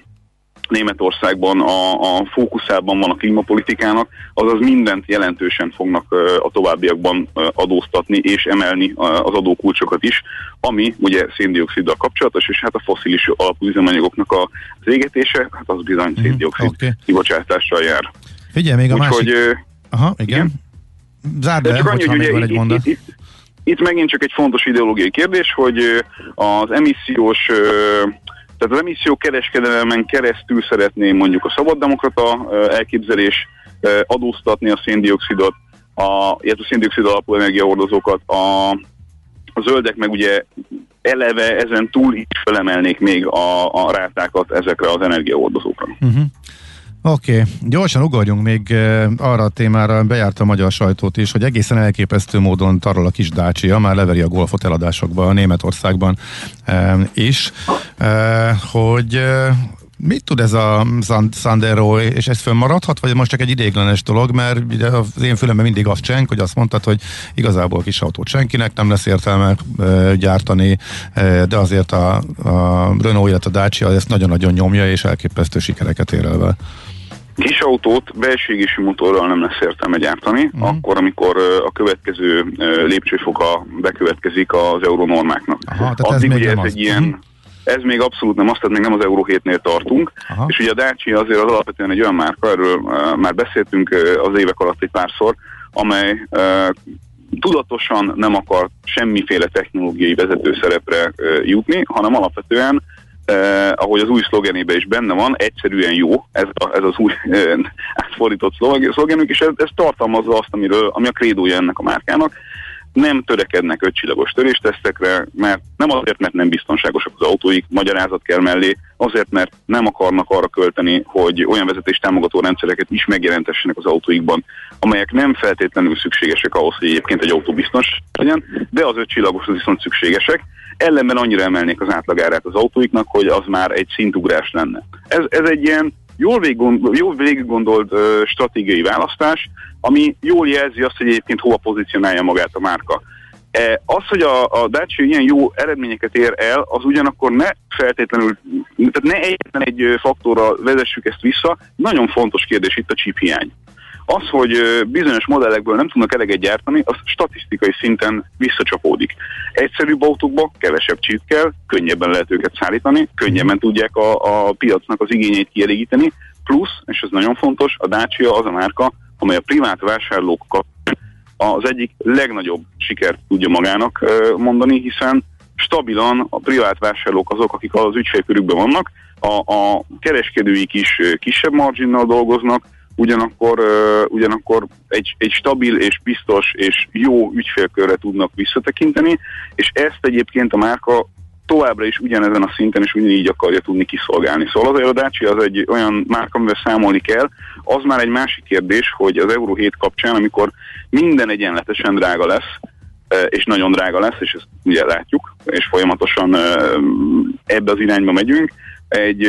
[0.68, 8.44] Németországban a, a fókuszában van a klímapolitikának, azaz mindent jelentősen fognak a továbbiakban adóztatni és
[8.44, 10.22] emelni az adókulcsokat is,
[10.60, 14.48] ami ugye széndioksziddal kapcsolatos, és hát a foszilis alapú üzemanyagoknak a
[14.84, 16.90] égetése, hát az bizony mhm, széndiokszid okay.
[17.04, 18.10] kibocsátással jár.
[18.52, 19.66] Figyelj, még a Úgyhogy, másik...
[19.90, 20.28] Aha, igen.
[20.28, 20.62] igen.
[21.40, 22.86] Zárd be, csak annyi, hogy ugye, egy mondat.
[22.86, 23.14] Itt, itt,
[23.64, 27.50] itt megint csak egy fontos ideológiai kérdés, hogy az emissziós
[28.64, 33.48] tehát az emisszió kereskedelemen keresztül szeretném mondjuk a szabaddemokrata elképzelés
[34.06, 35.54] adóztatni a széndiokszidot,
[35.94, 38.70] a, illetve a széndiokszid alapú energiaordozókat, a,
[39.54, 40.44] a zöldek meg ugye
[41.02, 45.86] eleve ezen túl is felemelnék még a, a rátákat ezekre az energiaordozókra.
[46.00, 46.22] Uh-huh.
[47.06, 47.52] Oké, okay.
[47.60, 48.74] gyorsan ugorjunk még
[49.16, 53.28] arra a témára, bejárta a magyar sajtót is, hogy egészen elképesztő módon tarol a kis
[53.28, 56.18] Dacia, már leveri a golfot eladásokba a Németországban
[57.14, 57.52] is,
[58.72, 59.20] hogy
[59.96, 60.86] Mit tud ez a
[61.32, 65.86] Sandero, és ez fönnmaradhat, vagy most csak egy idéglenes dolog, mert az én fülemben mindig
[65.86, 67.00] azt csenk, hogy azt mondtad, hogy
[67.34, 70.78] igazából kis autót senkinek nem lesz értelme e, gyártani,
[71.12, 76.12] e, de azért a, a Renault, illetve a Dacia ezt nagyon-nagyon nyomja, és elképesztő sikereket
[76.12, 76.56] ér el
[77.36, 80.68] Kis autót belségési motorral nem lesz értelme gyártani, uh-huh.
[80.68, 82.44] akkor, amikor a következő
[82.86, 85.58] lépcsőfoka bekövetkezik az euronormáknak.
[85.66, 86.64] Aha, Addig ez ugye ez az.
[86.64, 87.18] egy ilyen, uh-huh.
[87.64, 90.44] ez még abszolút nem azt, tehát még nem az Euró 7-nél tartunk, Aha.
[90.48, 92.80] és ugye a Dacia azért az alapvetően egy olyan márka, erről
[93.16, 95.34] már beszéltünk az évek alatt egy párszor,
[95.70, 96.26] amely
[97.40, 101.12] tudatosan nem akar semmiféle technológiai vezető szerepre
[101.44, 102.82] jutni, hanem alapvetően
[103.24, 107.12] eh, ahogy az új szlogenében is benne van, egyszerűen jó, ez, a, ez az új
[107.30, 107.52] eh,
[107.94, 108.54] átfordított
[108.92, 112.32] szlogenünk, és ez, ez tartalmazza azt, amiről, ami a krédója ennek a márkának.
[112.92, 118.76] Nem törekednek ötcsillagos töréstesztekre, mert nem azért, mert nem biztonságosak az autóik, magyarázat kell mellé,
[118.96, 124.44] azért, mert nem akarnak arra költeni, hogy olyan vezetés támogató rendszereket is megjelentessenek az autóikban,
[124.78, 129.80] amelyek nem feltétlenül szükségesek ahhoz, hogy egyébként egy autó biztos legyen, de az ötcsillagos viszont
[129.80, 130.40] szükségesek
[130.76, 134.82] ellenben annyira emelnék az átlagárát az autóiknak, hogy az már egy szintugrás lenne.
[135.08, 139.50] Ez, ez egy ilyen jól, végiggondol, jól végiggondolt uh, stratégiai választás,
[139.80, 143.02] ami jól jelzi azt, hogy egyébként hova pozícionálja magát a márka.
[143.50, 148.38] E, az, hogy a, a Dacia ilyen jó eredményeket ér el, az ugyanakkor ne feltétlenül,
[148.76, 153.52] tehát ne egyetlen egy faktorra vezessük ezt vissza, nagyon fontos kérdés itt a chip hiány.
[154.06, 159.14] Az, hogy bizonyos modellekből nem tudnak eleget gyártani, az statisztikai szinten visszacsapódik.
[159.52, 164.14] Egyszerűbb autókba kevesebb csít kell, könnyebben lehet őket szállítani, könnyebben tudják a,
[164.48, 166.12] a piacnak az igényeit kielégíteni,
[166.44, 170.64] plusz, és ez nagyon fontos, a Dacia az a márka, amely a privát vásárlók
[171.36, 174.04] az egyik legnagyobb sikert tudja magának
[174.36, 175.24] mondani, hiszen
[175.56, 178.90] stabilan a privát vásárlók azok, akik az ügyfélkörükben vannak,
[179.20, 182.64] a, a kereskedőik is kisebb marginnal dolgoznak,
[182.96, 183.60] ugyanakkor,
[184.08, 189.18] ugyanakkor egy, egy stabil és biztos és jó ügyfélkörre tudnak visszatekinteni,
[189.54, 191.06] és ezt egyébként a márka
[191.46, 194.46] továbbra is ugyanezen a szinten és ugyanígy akarja tudni kiszolgálni.
[194.52, 197.28] Szóval az a Dacia az egy olyan márka, amivel számolni kell.
[197.62, 200.50] Az már egy másik kérdés, hogy az Euro 7 kapcsán, amikor
[200.90, 202.58] minden egyenletesen drága lesz,
[203.28, 206.36] és nagyon drága lesz, és ezt ugye látjuk, és folyamatosan
[207.44, 208.52] ebbe az irányba megyünk,
[208.88, 209.28] egy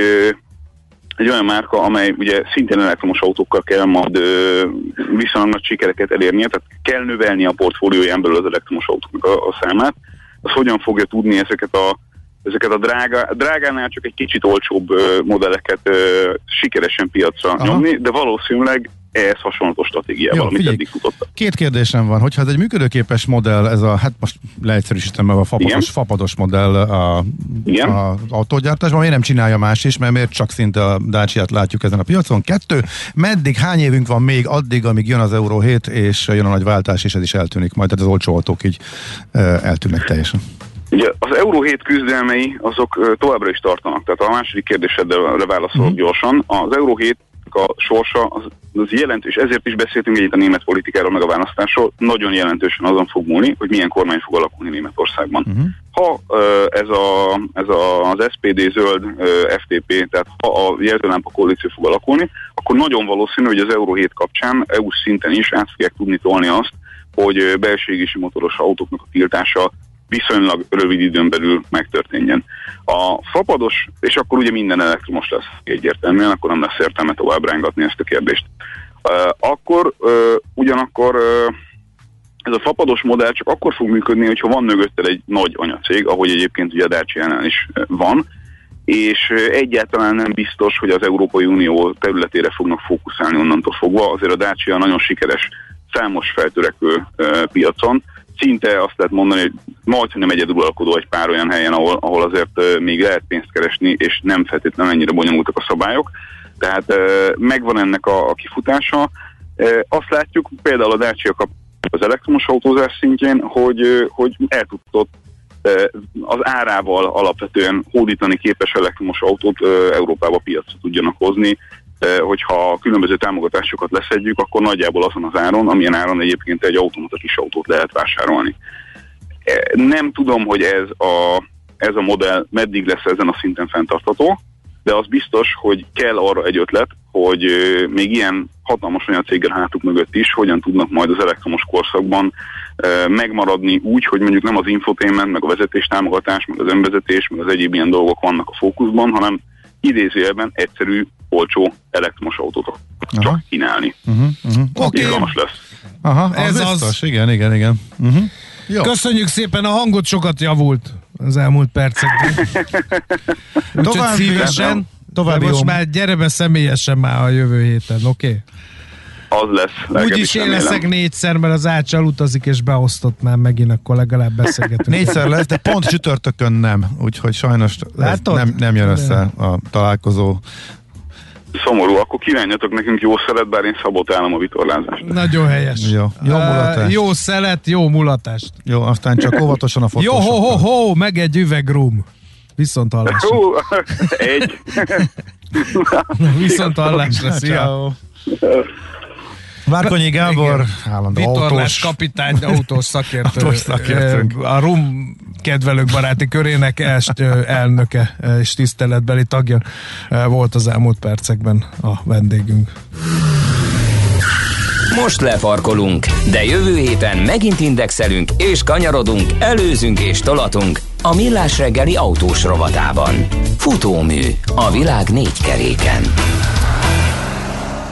[1.16, 4.61] egy olyan márka, amely ugye szintén elektromos autókkal kell majd ö,
[4.95, 9.57] viszonylag nagy sikereket elérnie, tehát kell növelni a portfólióján belül az elektromos autóknak a, a
[9.61, 9.95] számát.
[10.41, 11.97] Az hogyan fogja tudni ezeket a,
[12.43, 17.66] ezeket a drága, drágánál csak egy kicsit olcsóbb ö, modelleket ö, sikeresen piacra Aha.
[17.66, 21.28] nyomni, de valószínűleg ehhez hasonló stratégiával, Jó, amit figyelj, eddig futottak.
[21.34, 25.89] Két kérdésem van, hogyha ez egy működőképes modell, ez a, hát most leegyszerűsítem a fapados,
[25.89, 27.24] fapados modell a,
[27.66, 27.89] Igen?
[27.89, 31.99] a autógyártásban, miért nem csinálja más is, mert miért csak szinte a Dacia-t látjuk ezen
[31.99, 32.41] a piacon?
[32.41, 32.84] Kettő,
[33.16, 36.63] meddig, hány évünk van még addig, amíg jön az Euro 7, és jön a nagy
[36.63, 38.78] váltás, és ez is eltűnik majd, tehát az olcsó autók így
[39.61, 40.39] eltűnnek teljesen.
[40.91, 45.95] Ugye az Euró 7 küzdelmei azok továbbra is tartanak, tehát a második kérdésedre válaszolok mm.
[45.95, 46.43] gyorsan.
[46.47, 47.18] Az Euró 7
[47.56, 48.43] a sorsa az,
[48.74, 53.08] az jelentős, ezért is beszéltünk egyet a német politikáról, meg a választásról, nagyon jelentősen azon
[53.08, 55.45] fog múlni, hogy milyen kormány fog alakulni Németországban.
[55.47, 55.66] Uh-huh.
[55.91, 56.20] Ha
[56.70, 59.03] ez, a, ez a, az SPD zöld
[59.47, 64.14] FTP, tehát ha a jelzőlámpa koalíció fog alakulni, akkor nagyon valószínű, hogy az Euró 7
[64.14, 66.72] kapcsán EU szinten is át fogják tudni tolni azt,
[67.16, 69.72] hogy belső motoros autóknak a tiltása
[70.08, 72.43] viszonylag rövid időn belül megtörténjen.
[72.86, 77.84] A fapados, és akkor ugye minden elektromos lesz egyértelműen, akkor nem lesz értelme tovább rángatni
[77.84, 78.45] ezt a kérdést.
[79.39, 79.93] Akkor
[80.53, 81.16] ugyanakkor
[82.43, 86.30] ez a fapados modell csak akkor fog működni, hogyha van mögötte egy nagy anyacég, ahogy
[86.30, 88.26] egyébként ugye a dacia is van,
[88.86, 94.12] és egyáltalán nem biztos, hogy az Európai Unió területére fognak fókuszálni onnantól fogva.
[94.12, 95.49] Azért a Dacia nagyon sikeres
[95.93, 97.08] számos feltörekvő
[97.51, 98.03] piacon,
[98.38, 99.52] szinte azt lehet mondani,
[99.86, 104.20] hogy nem egyedülalkodó egy pár olyan helyen, ahol, ahol azért még lehet pénzt keresni, és
[104.24, 106.12] nem feltétlenül ennyire bonyolultak a szabályok.
[106.58, 106.94] Tehát
[107.38, 109.10] megvan ennek a, a kifutása.
[109.90, 111.50] Azt látjuk például a Dacia kap
[111.90, 115.10] az elektromos autózás szintjén, hogy, hogy el tudott
[116.22, 119.58] az árával alapvetően hódítani képes elektromos autót
[119.94, 121.58] Európába piacra tudjanak hozni,
[122.20, 127.38] hogyha különböző támogatásokat leszedjük, akkor nagyjából azon az áron, amilyen áron egyébként egy automata kis
[127.38, 128.56] autót lehet vásárolni.
[129.74, 131.43] Nem tudom, hogy ez a,
[131.78, 134.39] ez a modell meddig lesz ezen a szinten fenntartható,
[134.84, 137.46] de az biztos, hogy kell arra egy ötlet, hogy
[137.89, 142.34] még ilyen hatalmas olyan céggel hátuk mögött is, hogyan tudnak majd az elektromos korszakban
[143.08, 147.39] megmaradni úgy, hogy mondjuk nem az infotainment, meg a vezetés támogatás, meg az önvezetés, meg
[147.39, 149.39] az egyéb ilyen dolgok vannak a fókuszban, hanem
[149.86, 152.80] idézőjelben egyszerű, olcsó elektromos autót
[153.10, 153.96] csak kínálni.
[154.06, 154.64] Uh-huh, uh-huh.
[154.74, 155.06] Oké.
[155.06, 155.20] Okay.
[155.34, 155.76] lesz.
[156.02, 156.80] Aha, ez az.
[156.80, 157.02] Biztos.
[157.02, 157.82] Igen, igen, igen.
[157.98, 158.24] Uh-huh.
[158.68, 158.82] Jó.
[158.82, 162.48] Köszönjük szépen, a hangot sokat javult az elmúlt percekben.
[163.74, 168.28] Úgyhogy szívesen, tovább most már gyere be személyesen már a jövő héten, oké?
[168.28, 168.42] Okay?
[169.30, 170.04] Az lesz.
[170.04, 174.88] Úgyis én leszek négyszer, mert az ácsal utazik és beosztott már megint, akkor legalább beszélgetünk.
[174.88, 177.78] négyszer lesz, de pont csütörtökön nem, úgyhogy sajnos
[178.24, 180.38] nem, nem jön össze a találkozó
[181.64, 185.06] szomorú, akkor kívánjatok nekünk jó szelet, bár én szabotálom a vitorlázást.
[185.06, 185.80] Nagyon helyes.
[185.92, 186.86] Jó, jó mulatást.
[186.86, 188.52] Uh, jó szelet, jó mulatást.
[188.64, 190.24] Jó, aztán csak óvatosan a fotósokkal.
[190.24, 192.06] Jó, ho, ho, ho, meg egy üveg rum.
[192.56, 193.38] Viszont hallásra.
[194.18, 194.60] egy.
[196.38, 197.92] Viszont hallásra, szia.
[199.66, 201.80] Várkonyi Gábor, állandó autós.
[201.80, 203.30] kapitány, autós szakértő.
[203.39, 204.43] autós szakértőnk.
[204.43, 209.61] A RUM kedvelők baráti körének est elnöke és tiszteletbeli tagja
[210.28, 212.72] volt az elmúlt percekben a vendégünk.
[215.01, 221.95] Most lefarkolunk, de jövő héten megint indexelünk és kanyarodunk, előzünk és tolatunk a Millás reggeli
[221.95, 223.28] autós rovatában.
[223.57, 224.22] Futómű
[224.55, 226.03] a világ négy keréken.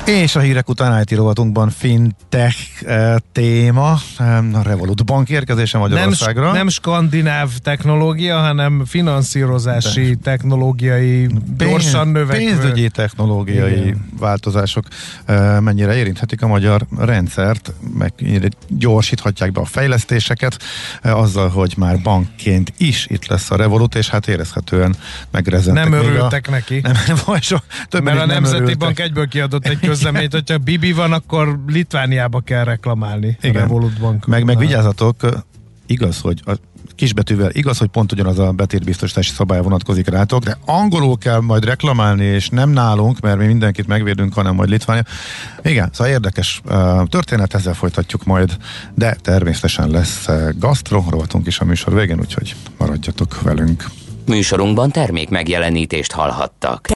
[0.05, 3.91] És a hírek után IT rovatunkban fintech e, téma,
[4.53, 6.43] a Revolut bank érkezése Magyarországra.
[6.43, 10.15] Nem, nem skandináv technológia, hanem finanszírozási De.
[10.23, 11.27] technológiai,
[11.57, 12.45] Pénz, gyorsan növekvő.
[12.45, 14.09] Pénzügyi technológiai Igen.
[14.19, 14.85] változások
[15.25, 18.13] e, mennyire érinthetik a magyar rendszert, meg
[18.67, 20.57] gyorsíthatják be a fejlesztéseket,
[21.01, 24.95] e, azzal, hogy már bankként is itt lesz a Revolut, és hát érezhetően
[25.31, 25.89] megrezentek.
[25.89, 26.79] Nem örültek a, neki.
[26.81, 26.95] Nem,
[27.25, 27.57] vagy so,
[27.89, 28.77] több Mert a Nemzeti örültek.
[28.77, 33.37] Bank egyből kiadott egy közleményt, hogyha Bibi van, akkor Litvániába kell reklamálni.
[33.41, 33.61] Igen.
[33.61, 34.25] Revolut Bank.
[34.25, 35.15] Meg, meg vigyázzatok,
[35.85, 36.51] igaz, hogy a
[36.95, 42.23] kisbetűvel, igaz, hogy pont ugyanaz a betétbiztosítási szabály vonatkozik rátok, de angolul kell majd reklamálni,
[42.23, 45.03] és nem nálunk, mert mi mindenkit megvédünk, hanem majd Litvánia.
[45.63, 48.57] Igen, szóval érdekes uh, történet, ezzel folytatjuk majd,
[48.95, 53.85] de természetesen lesz uh, gasztro, rovatunk is a műsor végén, úgyhogy maradjatok velünk.
[54.25, 56.87] Műsorunkban termék megjelenítést hallhattak.